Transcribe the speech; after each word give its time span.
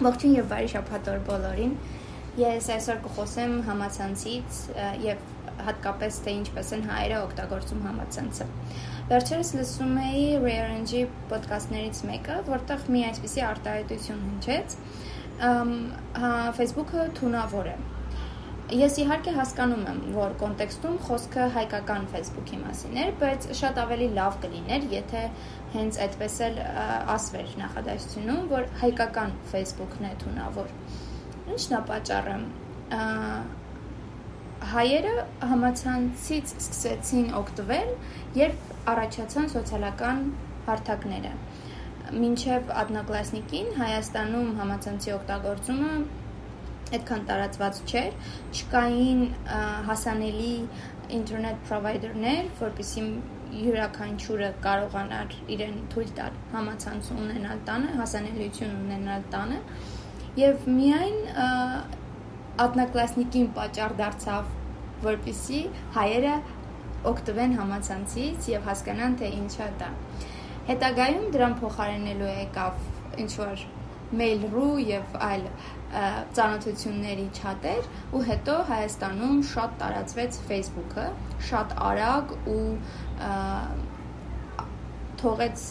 Ողջույն 0.00 0.34
եւ 0.38 0.46
բարի 0.50 0.68
շաբաթ 0.72 1.08
օր 1.12 1.18
բոլորին։ 1.26 1.72
Ես 2.40 2.68
այսօր 2.76 3.00
կխոսեմ 3.04 3.54
համացանցից 3.66 4.60
եւ 5.04 5.24
հատկապես 5.66 6.20
թե 6.24 6.34
ինչպես 6.40 6.72
են 6.76 6.84
հայերը 6.88 7.18
օգտագործում 7.26 7.84
համացանցը։ 7.88 8.46
Վերջերս 9.10 9.52
լսում 9.58 9.94
էի 10.06 10.24
Rearrange-ի 10.46 11.02
ոդկասթներից 11.34 12.02
մեկը, 12.10 12.36
որտեղ 12.48 12.90
մի 12.96 13.06
այսպիսի 13.10 13.46
արտահայտություն 13.50 14.26
հնչեց։ 14.30 14.76
Հա 16.20 16.34
Facebook-ը 16.60 17.08
թունավոր 17.20 17.74
է 17.74 17.76
Ես 18.70 18.96
իհարկե 19.02 19.32
հասկանում 19.34 19.80
եմ, 19.90 19.96
որ 20.14 20.34
կոնտեքստում 20.38 20.98
խոսքը 21.06 21.46
հայկական 21.54 22.04
Facebook-ի 22.12 22.58
մասին 22.60 22.98
էր, 23.02 23.08
բայց 23.22 23.46
շատ 23.60 23.80
ավելի 23.82 24.06
լավ 24.18 24.36
կլիներ, 24.44 24.84
եթե 24.92 25.22
հենց 25.72 25.98
այդպես 26.04 26.36
էլ 26.46 26.60
ասվեր 27.14 27.54
նախադասությունում, 27.62 28.44
որ 28.52 28.68
հայկական 28.82 29.34
Facebook-ն 29.50 30.06
է 30.06 30.12
թունավոր։ 30.22 30.70
Ինչն 31.56 31.74
է 31.74 31.82
պատճառը։ 31.90 32.36
Հայերը 34.70 35.16
համացանցից 35.50 36.54
սկսեցին 36.60 37.28
օգտվել, 37.40 37.92
երբ 38.38 38.72
առաջացան 38.94 39.52
սոցիալական 39.56 40.24
հարթակները։ 40.70 41.34
Մինչև 42.20 42.70
Adnaklassnik-ին 42.84 43.74
Հայաստանում 43.80 44.48
համացանցի 44.60 45.12
օգտագործումը 45.16 45.92
այդքան 46.90 47.26
տարածված 47.30 47.80
չէր, 47.90 48.14
չկային 48.54 49.20
հասանելի 49.90 50.54
ինտերնետ 51.16 51.62
պրովայդերներ, 51.68 52.50
որպեսզի 52.60 53.04
յուրաքանչյուրը 53.60 54.50
կարողանար 54.64 55.32
իրեն 55.54 55.78
թույլ 55.92 56.12
տալ 56.18 56.36
համացանց 56.52 57.10
ունենալ 57.16 57.62
տանը, 57.70 57.94
հասանելիություն 58.00 58.76
ունենալ 58.84 59.24
տանը, 59.34 59.58
եւ 60.38 60.68
միայն 60.76 61.18
ատնակլասնիկին 62.66 63.50
պատճառ 63.56 63.96
դարձավ, 64.00 64.54
որպեսզի 65.06 65.60
հայերը 65.96 66.36
օգտվեն 67.10 67.58
համացանցից 67.58 68.48
եւ 68.52 68.66
հասկանան 68.70 69.18
թե 69.20 69.30
ինչա 69.40 69.68
դա։ 69.80 69.90
Հետագայում 70.70 71.28
դրան 71.34 71.54
փոխարինելու 71.60 72.32
եկավ 72.34 73.20
ինչ 73.24 73.30
որ 73.40 73.62
Mail.ru 74.10 74.68
եւ 74.82 75.14
այլ 75.22 75.44
ծանոթությունների 76.36 77.26
չաթեր 77.34 77.86
ու 78.14 78.22
հետո 78.30 78.56
Հայաստանում 78.70 79.38
շատ 79.50 79.76
տարածվեց 79.82 80.38
Facebook-ը, 80.50 81.06
շատ 81.50 81.74
արագ 81.90 82.34
ու 82.54 82.64
թողեց 85.22 85.64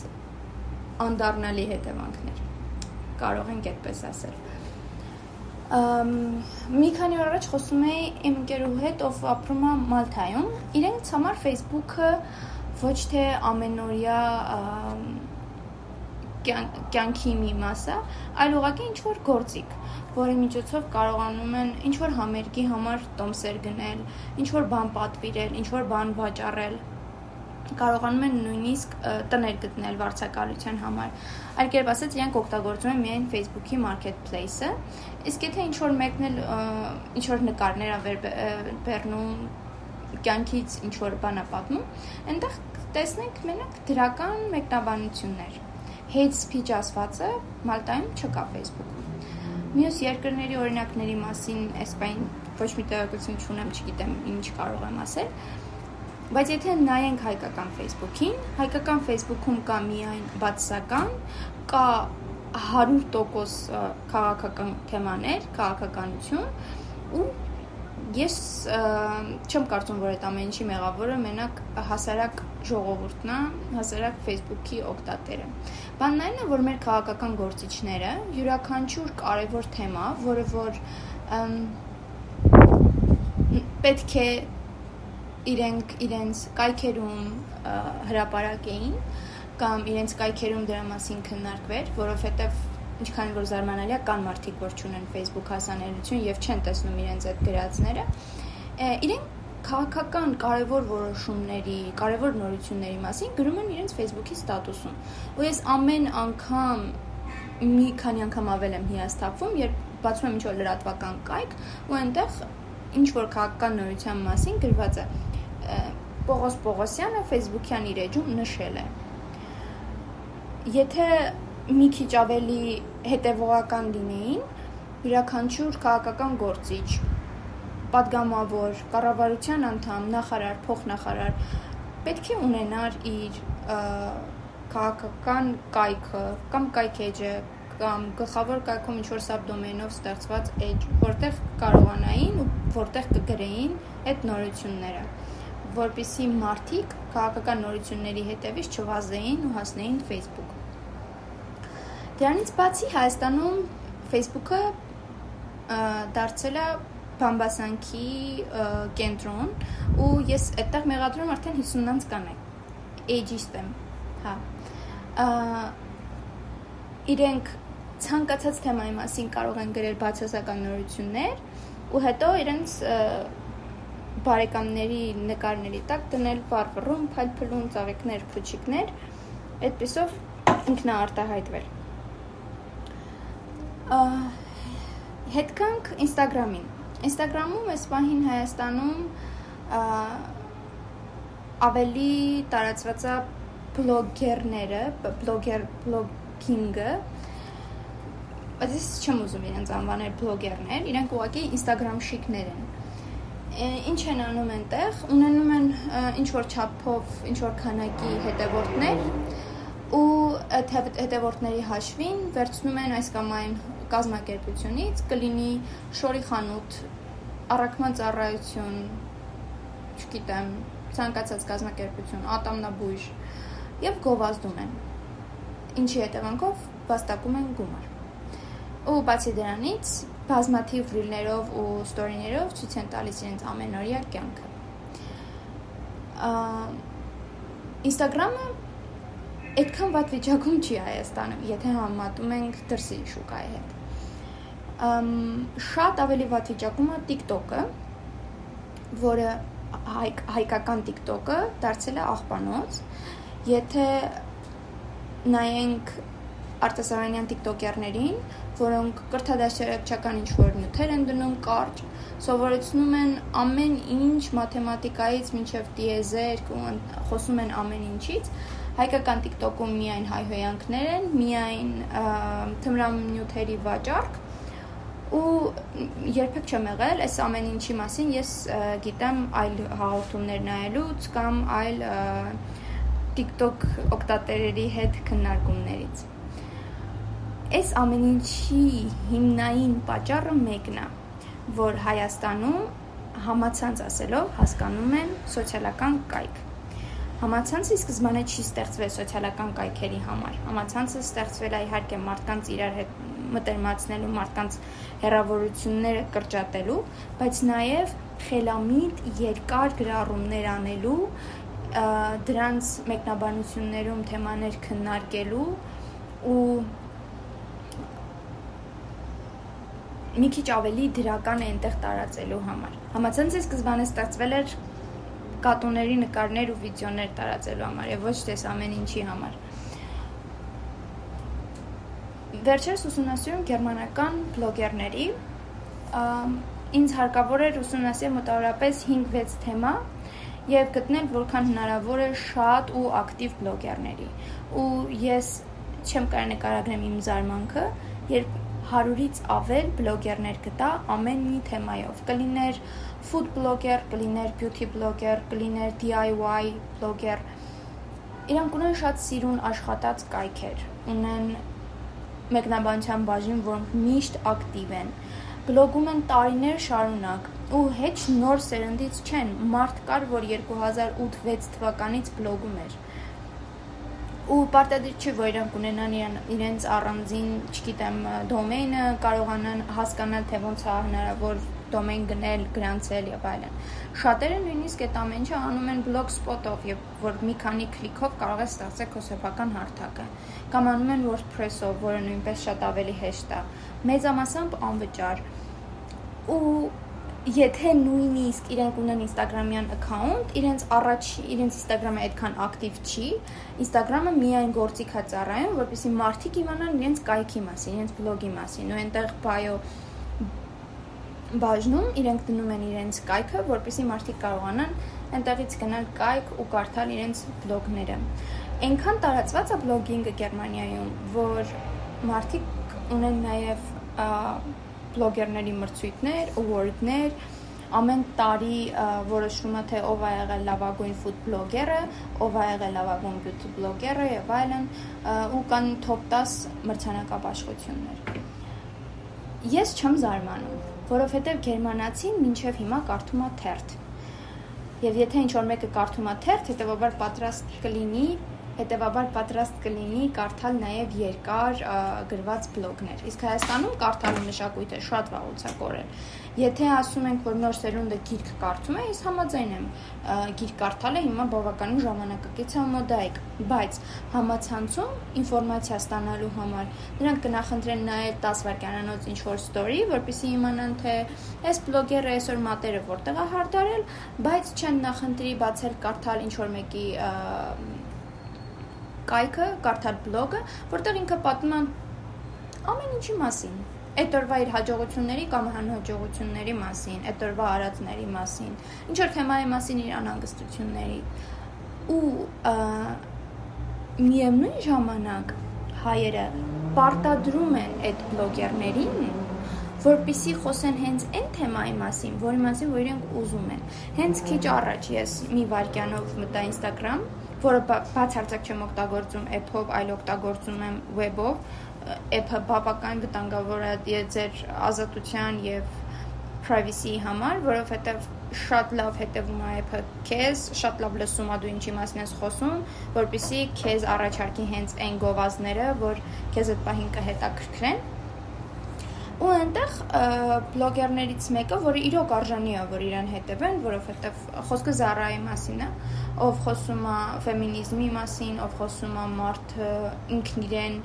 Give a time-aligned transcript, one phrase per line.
[1.08, 2.44] անդառնալի հետևանքներ։
[3.20, 4.38] Կարող ենք այդպես ասել։
[5.80, 6.12] Ամ
[6.74, 10.48] մի քանի օր առաջ խոսում էի իմ ընկերուհի հետ, ով ապրում է Մալթայում։
[10.80, 12.10] Իրենց համար Facebook-ը
[12.80, 14.20] ոչ թե ամենօրյա
[16.48, 17.96] կյանքի մի մասը,
[18.44, 19.74] այլ ուղղակի ինչ որ գործիք,
[20.16, 24.06] որի միջոցով կարողանում են ինչ որ համերգի համար տոմսեր գնել,
[24.44, 26.80] ինչ որ բան պատվիրել, ինչ որ բան վաճառել
[27.80, 28.96] կարողանում են նույնիսկ
[29.30, 31.28] տներ գտնել վարձակալության համար։
[31.62, 34.72] Այլ կերպ ասած, իրենք օգտագործում են միայն Facebook-ի marketplace-ը,
[35.30, 36.42] իսկ եթե ինչ որ մեկն էլ
[37.20, 39.32] ինչ որ նկարներ ա վերբեռնում
[40.26, 41.90] կյանքից ինչ որ բան ա պատմում,
[42.34, 42.62] այնտեղ
[42.98, 45.66] տեսնենք մենակ դրական մեկնաբանություններ
[46.14, 47.30] hate speech ասվածը
[47.70, 49.00] Մալտայում չկա Facebook-ում։
[49.70, 52.22] Մյուս երկրների օրինակների մասին այսպես
[52.60, 55.30] ոչ մի տեղեկություն չունեմ, չգիտեմ ինչ կարող եմ ասել։
[56.30, 61.14] Բայց եթե նայենք հայկական Facebook-ին, հայկական Facebook-ում կա միայն բացասական,
[61.72, 61.86] կա
[62.66, 63.80] 100%
[64.12, 66.50] քաղաքական թեմաներ, քաղաքականություն
[67.20, 67.26] ու
[68.18, 68.36] ես
[69.50, 71.60] չեմ կարծում, որ այդ ամեն ինչի մեղավորը մենակ
[71.90, 73.40] հասարակ ժողովուրդն է,
[73.76, 75.50] հասարակ Facebook-ի օգտատերը։
[76.00, 80.78] Բանն այն է, որ մեր քաղաքական գործիչները յուրաքանչյուր կարևոր թեմա, որը որ
[83.84, 84.30] պետք է
[85.54, 87.20] իրենք իրենց կայքերում
[88.12, 88.96] հրապարակեին
[89.60, 92.62] կամ իրենց կայքերում դրա մասին քննարկվեր, որովհետև
[93.04, 97.44] ինչքան որ զարմանալի է, կան մարդիկ, որ չունեն Facebook հասանելիություն եւ չեն տեսնում իրենց այդ
[97.50, 98.08] գրածները,
[99.10, 104.96] իրենք քաղաքական կարևոր որոշումների, կարևոր նորությունների մասին գրում են իրենց Facebook-ի ստատուսում։
[105.40, 106.86] Ու ես ամեն անգամ
[107.74, 111.56] մի քանի անգամ ավել եմ հիասթափվում, երբ բացում եմ ինչ-որ լրատվական կայք
[111.90, 112.38] ու այնտեղ
[113.00, 115.06] ինչ որ քաղաքական նորության մասին գրված է
[116.30, 118.86] Պողոս Պողոսյանը Facebook-յան իր էջում նշել է։
[120.76, 121.08] Եթե
[121.80, 122.62] մի քիչ ավելի
[123.12, 124.44] հետևողական լինեին,
[125.04, 126.88] յուրաքանչյուր քաղաքական գործիչ,
[127.94, 131.32] падգամավոր, կառավարության անդամ, նախարար, փոխնախարար
[132.06, 133.40] պետք է ունենար իր
[134.74, 137.32] քաղաքական կայքը կամ կայք էջը
[137.80, 143.78] կամ գլխավոր կայքում ինչ որ սաբդոմենով ստեղծված էջ, որտեղ կարողանային ու որտեղ կգրեին
[144.12, 145.04] այդ նորությունները,
[145.80, 150.50] որբիսի մարդիկ քաղաքական նորությունների հետևից չվազեին ու հասնեին Facebook։
[152.20, 153.60] Դրանից բացի Հայաստանում
[154.14, 154.62] Facebook-ը
[156.20, 156.68] դարձել է
[157.22, 158.10] բամբասանքի
[159.00, 159.50] կենտրոն
[160.06, 163.70] ու ես այդտեղ մեղադրում արդեն 50-ից կանեք ageist եմ
[164.26, 164.36] հա
[167.16, 167.52] իրենք
[168.06, 171.44] ցանկացած թեմայի մասին կարող են գրել բացասական նորություններ
[171.90, 172.76] ու հետո իրենց
[174.26, 178.92] բարեկամների նկարների տակ դնել վառվռում, փալփլուն, ծաղիկներ, փուչիկներ,
[179.70, 180.18] այդպեսով
[180.74, 181.70] ինքնաարտահայտվել
[185.34, 188.98] հետ կանք Instagram-ին։ Instagram-ում այս պահին Հայաստանում
[191.70, 192.12] ավելի
[192.52, 193.16] տարածված է
[193.78, 196.92] բլոգերները, բլոգեր բլոգինգը,
[198.60, 202.68] բայց ես չեմ ուզում իրենց անվանել բլոգերներ, իրենք ուղղակի Instagram շիկներ են
[203.60, 205.66] ինչ են անում այնտեղ ունենում են
[206.22, 209.02] ինչ որ չափով ինչ որ քանակի հետևորդներ
[210.00, 210.04] ու
[211.00, 213.56] հետևորդների հաշվին վերցնում են այս կամ այն
[213.94, 215.52] կազմակերպությունից կլինի
[216.00, 216.78] շորի խանութ,
[217.56, 218.76] առաքման ծառայություն,
[220.00, 220.52] չգիտեմ,
[220.98, 223.08] ցանկացած կազմակերպություն, ատամնաբույժ
[223.86, 224.76] եւ գովազդում են։
[225.80, 227.90] Ինչի հետևանքով վաստակում են գումար։
[228.90, 229.96] Ու բացի դրանից,
[230.30, 234.48] բազմաթիվ ռիլներով ու ստորիներով ցույց են տալիս իրենց ամենօրյա կյանքը։
[237.90, 238.48] Instagram-ը
[239.60, 243.72] այդքան վատ վիճակում չի Հայաստանում, եթե համատում ենք դրսի շուկայի հետ։
[244.90, 245.10] Ամ
[245.70, 247.64] շատ ավելի վատ վիճակում է TikTok-ը,
[249.02, 249.34] որը
[249.96, 252.80] հայ, հայկական TikTok-ը դարձել է աղբանոց։
[253.50, 253.88] Եթե
[255.34, 255.92] նայենք
[256.70, 258.16] արտասահմանյան TikToker-ներին,
[258.60, 261.84] որոնք կրթադասերակցական ինչ-որ նյութեր են դնում կարճ,
[262.26, 266.44] սովորեցնում են ամեն ինչ մաթեմատիկայից մինչև դիեզեր,
[267.12, 268.32] խոսում են ամեն ինչից,
[268.80, 271.72] հայկական TikTok-ում միայն հայհոյանքներ են, միայն
[272.66, 274.20] թմրամնյութերի վաճառք
[275.20, 275.34] ու
[276.20, 278.32] երբեք չեմ եղել այս ամեն ինչի մասին ես
[278.86, 281.84] գիտեմ այլ հաղորդումներ նայելուց կամ այլ
[283.20, 286.08] TikTok օգտատերերի հետ քննարկումներից
[287.50, 288.64] այս ամեն ինչի
[289.10, 290.84] հիմնային պատճառը մեկն է,
[291.60, 292.60] որ Հայաստանում
[293.26, 296.44] համացանց ասելով հասկանում են սոցիալական կայք։
[297.20, 302.94] Համացանցը սկզբանե չի ստեղծվել սոցիալական կայքերի համար։ Համացանցը ստեղծվել է իհարկե մարդկանց իրար հետ
[303.36, 304.56] մտերմացնելու, մարդկանց
[305.02, 306.78] հերավորությունները կրճատելու,
[307.20, 307.92] բայց նաև
[308.30, 310.96] խելամիտ երկար գրառումներ անելու,
[312.32, 315.50] դրանց մեկնաբանություններում թեմաներ քննարկելու
[316.30, 316.40] ու
[320.20, 324.56] մի քիչ ավելի դրական է այնտեղ տարածելու համար։ Համացանցը սկզբանե ստեղծվել էր
[325.46, 329.38] կատուների նկարներ ու վիդեոներ տարածելու համար եւ ոչ թե ամեն ինչի համար։
[332.50, 335.06] Վերջերս ուսումնասիրում գերմանական բլոգերների
[336.80, 339.72] ինձ հարկավոր էր ուսումնասիրել մոտավորապես 5-6 թեմա
[340.50, 344.08] եւ գտնել որքան հնարավոր է շատ ու ակտիվ բլոգերների։
[344.62, 344.70] Ու
[345.04, 345.32] ես
[345.90, 347.66] չեմ կարող նկարագրեմ իմ զարմանքը,
[348.14, 348.38] երբ
[348.70, 352.62] 100-ից ավել բլոգերներ գտա ամեն մի թեմայով։ Կլիներ
[353.10, 357.24] food blogger, կլիներ beauty blogger, կլիներ DIY blogger։
[358.30, 360.62] Իրանք ունեն շատ սիրուն աշխատած կայքեր։
[360.94, 361.32] Ունեն
[362.36, 364.94] մեկնաբանության բաժին, որոնք միշտ ակտիվ են
[365.50, 372.60] բլոգում են տարիներ շարունակ ու հեչ նոր սերնդից չեն մարդ կար որ 2008-6 թվականից բլոգում
[372.66, 372.76] էր
[374.36, 377.96] ու պարտադիր չի որ իրանք ունենան իրեն, իրենց առանձին, չգիտեմ,
[378.30, 381.40] դոմեյնը, կարողանան հասկանալ թե ոնց է հնարավոր
[381.76, 383.56] դոմեյն գնել, գրանցել եւ այլն։
[384.02, 388.58] Շատերը նույնիսկ այդ ամեն ինչը անում են blogspot-ով եւ որ մի քանի քլիքով կարող ես
[388.58, 390.06] ստեղծել քո սեփական հարթակը։
[390.56, 393.42] Կամ անում են WordPress-ով, որը նույնպես շատ ավելի հեշտ է։
[393.90, 395.26] Մեծամասամբ անվճար։
[396.30, 396.54] Ու
[397.28, 403.08] եթե նույնիսկ իրենք ունեն Instagram-յան account, իրենց առաջ իրենց Instagram-ը այդքան ակտիվ չի,
[403.66, 408.80] Instagram-ը միայն գործիք է ծառայում, որպեսզի մարդիկ իմանան իրենց կայքի մասին, իրենց բլոգի մասին, ու
[408.80, 409.60] այնտեղ bio
[411.30, 414.72] բաժնում իրենք դնում են իրենց կայքը, որպեսզի մարդիկ կարողանան
[415.18, 417.98] այնտեղից գնալ կայք ու կարդալ իրենց բլոգները։
[418.70, 421.52] Այնքան տարածված է բլոգինգը Գերմանիայում, որ
[422.10, 423.68] մարդիկ ունեն նաև
[424.96, 427.14] բլոգերների մրցույթներ, award-ներ,
[427.80, 428.60] ամեն տարի
[429.12, 431.82] որոշվում է թե ով է եղել լավագույն ֆուդ բլոգերը,
[432.26, 434.66] ով է եղել լավագույն բյութի բլոգերը եւ այլն,
[435.38, 436.34] ու կան top 10
[436.72, 437.98] մրցանակաբաշխություններ։
[439.54, 443.74] Ես չեմ զարմանում, որովհետեւ գերմանացին մինչև հիմա կարդում է թերթ։
[444.86, 448.06] Եվ եթե ինչ որ մեկը կարդում է թերթ, հետեւաբար պատրաստ կլինի
[448.60, 451.62] հետեւաբար պատրաստ կլինի կարդալ նաև երկար
[452.12, 455.94] գրված բլոգներ։ Իսկ Հայաստանում կարդալու մշակույթը շատ վաղուց է կորել։
[456.38, 459.64] Եթե ասում ենք, որ նոր սերունդը գիրք կարդում է, ես համաձայն եմ։
[460.40, 463.18] Գիրք կարդալը հիմա բավականին ժամանակակից է մոդայիկ,
[463.50, 463.80] բայց
[464.14, 466.70] համացանցում ինֆորմացիա ստանալու համար
[467.00, 470.96] նրանք կնախընտրեն նաև 10 վայրկյանանոց ինչ-որ story, որպեսզի իմանան, թե
[471.50, 473.84] այս բլոգերը այսօր մատերը որտեղ է հարդարել,
[474.30, 476.86] բայց չեն նախընտրի բացել կարդալ ինչ-որ մեկի
[479.10, 480.46] կայքը, կարդալ բլոգը,
[480.78, 481.88] որտեղ ինքը պատմում է
[482.70, 483.60] ամեն ինչի մասին։
[484.00, 488.54] Այդ օրվա իր հաջողությունների կամ անհաջողությունների մասին, այդ օրվա արածների մասին,
[488.94, 491.00] ինչ որ թեմայի մասին իր անհանգստությունների։
[491.96, 492.12] Ու
[494.00, 495.34] միևնույն ժամանակ
[495.84, 496.28] հայերը
[496.80, 499.18] պարտադրում են այդ բլոգերներին
[499.80, 503.62] որպիսի խոսեն հենց այն թեմայի մասին, որի մասին որ իրենք ուզում են։
[504.00, 507.06] Հենց քիչ առաջ ես մի վարքյանով մտա Instagram
[507.40, 511.38] որը բացարձակ չեմ օգտագործում app-ով, այլ օգտագործում եմ web-ով,
[512.20, 515.76] app-ը բավական վտանգավոր է ձեր ազատության եւ
[516.48, 518.08] privacy համար, որովհետեւ
[518.44, 522.58] շատ լավ հետևում է app-ը քեզ, շատ լավ լսում է դու ինչի մասին ես խոսում,
[522.98, 526.04] որpիսի քեզ առաջարկի հենց այն գովազները, որ
[526.36, 527.82] քեզ այդ պահին կհետաքրքրեն
[529.20, 529.72] ու այնտեղ
[530.54, 535.68] բլոգերներից մեկը, որը իրոք արժանի է, որ իրեն հետևեն, որովհետև խոսքը Զարայի մասին է,
[536.24, 536.96] ով խոսում է
[537.26, 539.74] ֆեմինիզմի մասին, ով խոսում է մարդը
[540.20, 540.80] ինքն իրեն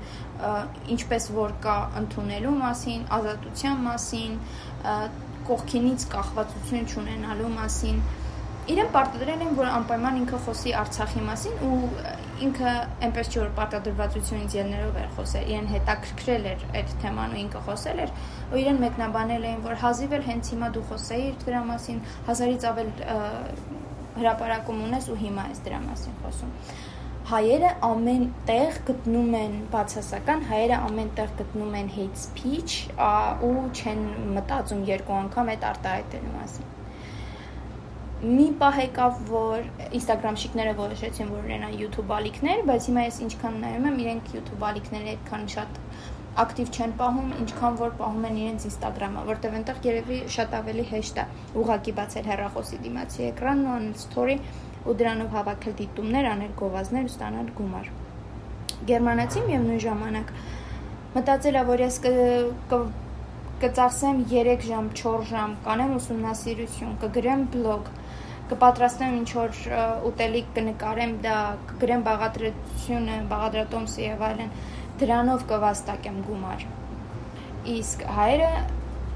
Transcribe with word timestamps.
ինչպես 0.97 1.31
որ 1.39 1.55
կա 1.63 1.77
ընդունելու 2.03 2.57
մասին, 2.65 3.07
ազատության 3.19 3.87
մասին, 3.87 4.37
կողքինից 5.45 6.07
կախվածություն 6.15 6.91
չունենալու 6.91 7.55
մասին, 7.55 8.05
իրեն 8.75 8.95
պարտադրել 8.95 9.43
են, 9.45 9.57
որ 9.59 9.73
անպայման 9.79 10.23
ինքը 10.25 10.39
խոսի 10.47 10.73
Արցախի 10.83 11.25
մասին 11.31 11.65
ու 11.69 11.79
ինքը 12.45 12.71
այնպես 13.07 13.29
չէ 13.31 13.41
որ 13.41 13.51
պարտադրվածությունից 13.59 14.55
ելներով 14.59 14.97
էր 15.03 15.11
խոսել, 15.19 15.45
իրեն 15.55 15.69
հետաքրքրել 15.75 16.49
էր 16.51 16.65
այդ 16.81 16.95
թեման 17.05 17.35
ու 17.35 17.41
ինքը 17.45 17.63
խոսել 17.69 18.03
էր, 18.05 18.15
ու 18.51 18.61
իրեն 18.63 18.81
մեկնաբանել 18.85 19.47
էին, 19.51 19.63
որ 19.69 19.79
հազիվ 19.85 20.17
էլ 20.19 20.27
հենց 20.31 20.51
հիմա 20.55 20.71
դու 20.75 20.85
խոսեիր 20.91 21.39
դրա 21.45 21.63
մասին, 21.71 22.03
հազարից 22.31 22.67
ավել 22.71 22.91
հրաապարակում 24.15 24.83
ունես 24.89 25.09
ու 25.11 25.21
հիմա 25.25 25.47
ես 25.55 25.63
դրա 25.69 25.81
մասին 25.85 26.19
խոսում 26.25 26.53
հայերը 27.25 27.69
ամեն 27.87 28.25
տեղ 28.51 28.75
գտնում 28.91 29.37
են 29.39 29.55
բացասական, 29.73 30.43
հայերը 30.51 30.81
ամեն 30.91 31.09
տեղ 31.17 31.33
գտնում 31.39 31.79
են 31.81 31.89
hate 31.95 32.21
speech 32.27 32.77
ու 33.49 33.55
չեն 33.73 34.05
մտածում 34.37 34.87
երկու 34.93 35.19
անգամ 35.23 35.53
այդ 35.55 35.69
արտահայտելու 35.73 36.35
մասին 36.37 36.74
մի 38.25 38.45
պահ 38.61 38.77
եկավ, 38.81 39.17
որ 39.29 39.65
Instagram 39.99 40.37
շիկները 40.41 40.73
որոշեցին, 40.79 41.31
որ 41.35 41.43
ունենան 41.45 41.75
YouTube 41.77 42.13
ալիքներ, 42.17 42.63
բայց 42.71 42.87
հիմա 42.89 43.03
ես 43.05 43.19
ինչքան 43.25 43.59
նայում 43.65 43.89
եմ, 43.91 43.99
իրենք 44.05 44.31
YouTube 44.37 44.65
ալիքները 44.69 45.11
այդքան 45.15 45.45
շատ 45.55 45.81
ակտիվ 46.45 46.71
չեն 46.75 46.95
պահում, 46.99 47.29
ինչքան 47.45 47.77
որ 47.79 47.93
պահում 48.01 48.25
են 48.29 48.39
իրենց 48.45 48.65
Instagram-ը, 48.71 49.25
որտեղ 49.29 49.59
այնտեղ 49.59 49.77
երևի 49.89 50.17
շատ 50.35 50.57
ավելի 50.59 50.87
հեշտ 50.95 51.21
է 51.21 51.27
ուղակի 51.63 51.95
բացել 51.99 52.29
հեռախոսի 52.31 52.79
դիմացի 52.85 53.27
էկրանն 53.29 53.69
ու 53.69 53.75
անել 53.75 53.95
story 54.05 54.37
ու 54.85 54.97
դրանով 55.05 55.37
հավաքել 55.37 55.77
դիտումներ, 55.85 56.29
անել 56.35 56.53
գովազներ 56.59 57.05
ու 57.05 57.13
ստանալ 57.15 57.53
գումար։ 57.61 57.93
Գերմանացին 58.89 59.47
միևնույն 59.53 59.83
ժամանակ 59.85 60.33
մտածել 61.15 61.55
է, 61.55 61.63
որ 61.71 61.85
ես 61.85 61.99
կծախսեմ 63.65 64.19
3 64.35 64.65
ժամ, 64.67 64.89
4 64.99 65.29
ժամ, 65.31 65.53
կանեմ 65.65 65.93
ուսումնասիրություն, 65.95 66.97
կգրեմ 67.05 67.45
բլոգ, 67.55 67.93
կպատրաստեմ 68.51 69.15
ինչ 69.21 69.29
որ 69.39 69.51
ուտելիք 70.11 70.49
կնկարեմ 70.57 71.13
դա, 71.25 71.37
կգրեմ 71.71 72.03
բաղադրությունը, 72.09 73.17
բաղադրատոմսը 73.31 74.03
եւ 74.05 74.25
այլն, 74.29 74.51
դրանով 75.01 75.45
կվաստակեմ 75.53 76.19
գումար։ 76.29 76.67
Իսկ 77.75 78.05
հայերը 78.19 78.51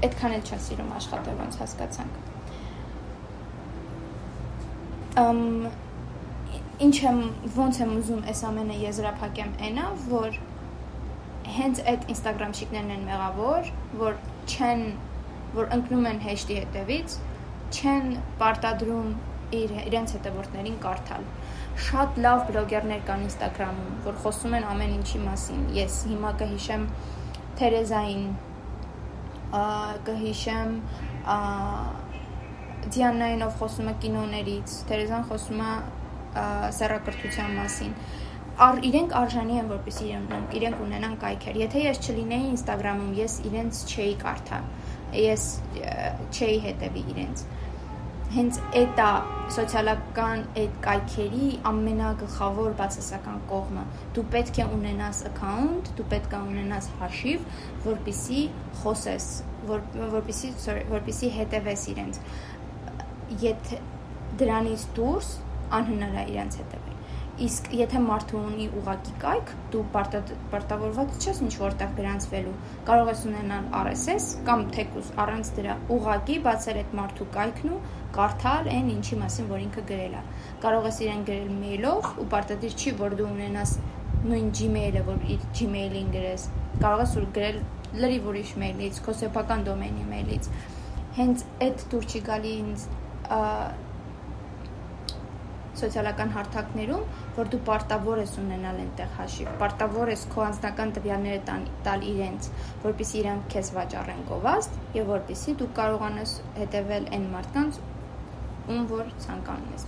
այդքան 0.07 0.35
էլ 0.39 0.43
չեն 0.49 0.63
սիրում 0.65 0.91
աշխատել, 0.99 1.37
ոնց 1.43 1.59
հասկացանք։ 1.61 2.13
Ամ 5.19 5.39
ինչ 6.79 6.95
եմ 7.03 7.19
ոնց 7.59 7.79
եմ 7.83 7.89
ուզում 7.99 8.21
այս 8.31 8.41
ամենը 8.49 8.75
եզրափակեմ 8.81 9.49
այնա, 9.67 9.87
որ 10.09 10.37
հենց 11.59 11.81
այդ 11.91 12.05
Instagram 12.13 12.53
շիկներն 12.59 12.93
են 12.95 13.03
մեղավոր, 13.09 13.71
որ 13.99 14.19
չեն 14.47 14.85
որ 15.57 15.73
ընկնում 15.75 16.07
են 16.13 16.21
հեշտի 16.23 16.59
հետևից, 16.59 17.17
չեն 17.69 18.11
պարտադրում 18.39 19.09
իր 19.59 19.73
իրենց 19.79 20.13
հետևորդներին 20.17 20.77
կարդալ։ 20.83 21.25
Շատ 21.89 22.19
լավ 22.25 22.43
բլոգերներ 22.49 23.01
կան 23.07 23.25
Instagram-ում, 23.29 23.91
որ 24.05 24.19
խոսում 24.23 24.55
են 24.59 24.67
ամեն 24.73 24.95
ինչի 24.99 25.21
մասին։ 25.25 25.61
Ես 25.77 25.97
հիմա 26.11 26.31
կհիշեմ 26.41 26.85
Թերեզային, 27.59 28.25
կհիշեմ 30.09 30.73
Դիանային, 32.89 33.45
ով 33.47 33.55
խոսում 33.61 33.89
է 33.91 33.95
կինոներից, 34.05 34.75
Թերեզան 34.89 35.25
խոսում 35.29 35.63
է 35.65 35.71
սեռակրթության 36.79 37.55
մասին 37.59 37.93
ար, 38.59 38.79
իրենք 38.83 39.13
արժանի 39.15 39.57
են 39.61 39.67
որպեսի 39.71 40.05
իրենք, 40.09 40.55
իրենք 40.59 40.79
ունենան 40.83 41.13
կայքեր։ 41.21 41.59
Եթե 41.61 41.83
ես 41.85 41.99
չլինեի 42.03 42.47
Instagram-ում, 42.53 43.13
ես 43.15 43.35
իրենց 43.47 43.77
չէի 43.87 44.15
կարդա։ 44.23 44.59
Ես 45.15 45.45
չէի 46.29 46.59
հետևի 46.67 47.03
իրենց 47.13 47.47
հենց 48.29 48.57
այդ 48.77 48.99
է 49.01 49.05
սոցիալական 49.55 50.41
այդ 50.61 50.73
կայքերի 50.83 51.47
ամենագլխավոր 51.69 52.75
բացասական 52.81 53.39
կողմը։ 53.49 53.85
Դու 54.17 54.25
պետք 54.35 54.59
է 54.61 54.67
ունենաս 54.75 55.21
account, 55.31 55.89
դու 55.97 56.05
պետք 56.11 56.35
է 56.37 56.41
ունենաս 56.51 56.91
հաշիվ, 56.99 57.47
որպիսի 57.87 58.43
խոսես, 58.83 59.31
որ 59.71 59.83
որպիսի 60.13 60.53
որպիսի 60.93 61.31
հետևես 61.39 61.87
իրենց։ 61.95 62.21
Եթե 63.47 63.81
դրանից 64.43 64.87
դուրս 64.99 65.33
անհնար 65.79 66.21
է 66.21 66.29
իրենց 66.35 66.61
հետևել 66.61 66.98
Իսկ 67.39 67.67
եթե 67.71 67.99
մարդը 68.03 68.35
ունի 68.35 68.65
ուղակի 68.81 69.13
կայք, 69.21 69.51
դու 69.71 69.83
պարտավորված 69.93 71.13
չես 71.23 71.37
ինչ 71.45 71.51
որտեղ 71.61 71.93
գրանցվելու։ 71.99 72.55
Կարող 72.89 73.11
ես 73.13 73.21
ունենալ 73.29 73.69
RSS 73.79 74.25
կամ 74.49 74.65
թեկուզ 74.75 75.11
առանց 75.23 75.51
դրա 75.59 75.77
ուղակի 75.95 76.35
բացել 76.49 76.81
այդ 76.81 76.91
մարդու 76.99 77.29
կայքն 77.37 77.71
ու 77.75 77.79
կարդալ 78.19 78.69
այն 78.73 78.91
ինչի 78.97 79.21
մասին, 79.23 79.49
որ 79.53 79.63
ինքը 79.69 79.85
գրել 79.93 80.19
է։ 80.19 80.25
Կարող 80.67 80.89
ես 80.89 81.01
իրեն 81.05 81.25
գրել 81.31 81.49
մեյլով 81.63 82.11
ու 82.19 82.29
պարտադիր 82.35 82.77
չի, 82.79 82.95
որ 82.99 83.17
դու 83.19 83.29
ունենաս 83.29 83.75
նույն 84.19 84.49
Gmail-ը, 84.59 85.03
որ 85.07 85.27
իր 85.35 85.49
Gmail-ին 85.55 86.09
գրես։ 86.19 86.47
Կարող 86.83 87.03
ես 87.05 87.13
որ 87.19 87.27
գրել 87.39 87.59
լրիվ 88.03 88.31
ուրիշ 88.33 88.55
մեյլից, 88.63 89.03
քո 89.05 89.15
սեփական 89.23 89.63
դոմեյնի 89.69 90.09
մեյլից։ 90.09 90.49
Հենց 91.19 91.45
այդ 91.65 91.85
դուր 91.93 92.09
չի 92.09 92.21
գալի 92.27 92.51
ինձ 92.63 92.83
սոցիալական 95.81 96.33
հարթակներում, 96.35 97.03
որ 97.39 97.51
դու 97.53 97.61
պարտավոր 97.69 98.21
ես 98.23 98.33
ունենալ 98.43 98.81
այնտեղ 98.83 99.11
հաշիվ, 99.19 99.51
պարտավոր 99.63 100.13
ես 100.13 100.25
քո 100.33 100.45
անձնական 100.45 100.93
տվյալները 100.99 101.41
տան, 101.49 101.67
տալ 101.87 102.07
իրենց, 102.13 102.49
որpիսի 102.85 103.19
իրանք 103.23 103.51
քեզ 103.55 103.73
վաճառեն 103.79 104.23
գովազդ 104.29 104.79
եւ 104.99 105.13
որpիսի 105.15 105.57
դու 105.63 105.69
կարողանաս 105.81 106.39
հետեւել 106.59 107.11
այն 107.19 107.29
մարդկանց, 107.35 107.83
ում 108.69 108.89
որ 108.93 109.13
ցանկանում 109.25 109.77
ես 109.77 109.87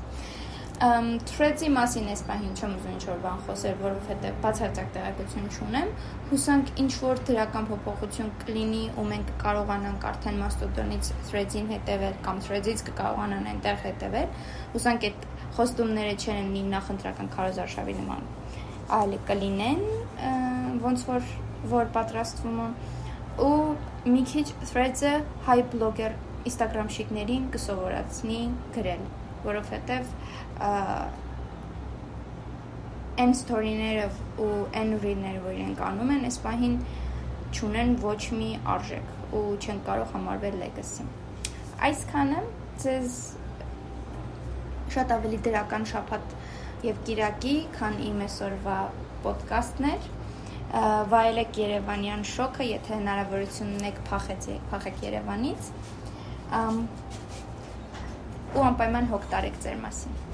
Threads-ի 0.81 1.67
մասին 1.69 2.07
այս 2.09 2.21
պահին 2.25 2.53
չեմ 2.57 2.71
ուզում 2.73 2.93
ինչ-որ 2.95 3.17
բան 3.21 3.41
խոսել, 3.45 3.75
որովհետև 3.81 4.37
բացարձակ 4.45 4.87
տեղեկություն 4.95 5.51
չունեմ։ 5.53 5.91
Հուսանք 6.31 6.71
ինչ 6.83 6.93
որ 7.03 7.21
դրական 7.27 7.67
փոփոխություն 7.69 8.31
կլինի 8.41 8.81
ու 8.97 9.05
մենք 9.11 9.29
կարողանանք 9.43 10.07
արդեն 10.11 10.41
Mastodon-ից 10.41 11.11
Threads-ին 11.29 11.69
հետևել 11.75 12.17
կամ 12.25 12.41
Threads-ից 12.47 12.83
կկարողանան 12.89 13.51
այնտեղ 13.51 13.79
հետևել։ 13.85 14.33
Հուսանք 14.73 15.07
այդ 15.11 15.29
խոստումները 15.57 16.15
չեն 16.17 16.41
լինի 16.41 16.63
նախընտրական 16.71 17.31
քարոզարշավի 17.35 17.95
նման 18.01 18.27
այլ 18.97 19.15
կլինեն 19.29 19.81
ոնց 20.83 21.05
որ 21.11 21.31
որ 21.71 21.89
պատրաստվում 21.95 22.59
ու 23.45 23.55
մի 24.11 24.21
քիչ 24.31 24.45
threads-ը 24.71 25.13
հայ 25.47 25.57
բլոգեր 25.73 26.15
Instagram 26.49 26.87
շիկներին 26.95 27.43
կսովորացնի 27.53 28.39
գրել, 28.75 29.03
որովհետև 29.45 30.07
այն 33.21 33.35
story-ները 33.37 34.07
ու 34.41 34.49
այն 34.81 34.95
ռիլները, 35.03 35.43
որ 35.45 35.59
իրենք 35.59 35.83
անում 35.87 36.13
են, 36.15 36.25
այս 36.31 36.39
պահին 36.45 36.75
չունեն 37.51 37.93
ոչ 38.01 38.21
մի 38.39 38.49
արժեք 38.75 39.35
ու 39.37 39.43
չեն 39.61 39.83
կարող 39.87 40.15
համարվել 40.15 40.57
legacy։ 40.63 41.05
Այսքանը 41.87 42.41
ձեզ 42.81 43.19
շատ 44.95 45.13
ավելի 45.17 45.39
դրական 45.47 45.85
շփաթ 45.91 46.33
եւ 46.87 46.99
Կիրակի, 47.07 47.55
քան 47.77 47.99
իմ 48.09 48.23
այսօրվա 48.25 48.77
ոդկասթներ 49.27 50.09
վայելեք 51.11 51.61
Երևանյան 51.61 52.25
շոկը, 52.31 52.67
եթե 52.71 52.93
հնարավորություն 52.95 53.71
ունեք 53.81 54.01
փախեք 54.07 54.49
փախեք 54.71 55.05
Երևանից։ 55.07 55.71
ու 58.51 58.67
անպայման 58.71 59.09
հոգ 59.11 59.31
տարեք 59.35 59.63
ձեր 59.67 59.81
մասին։ 59.85 60.30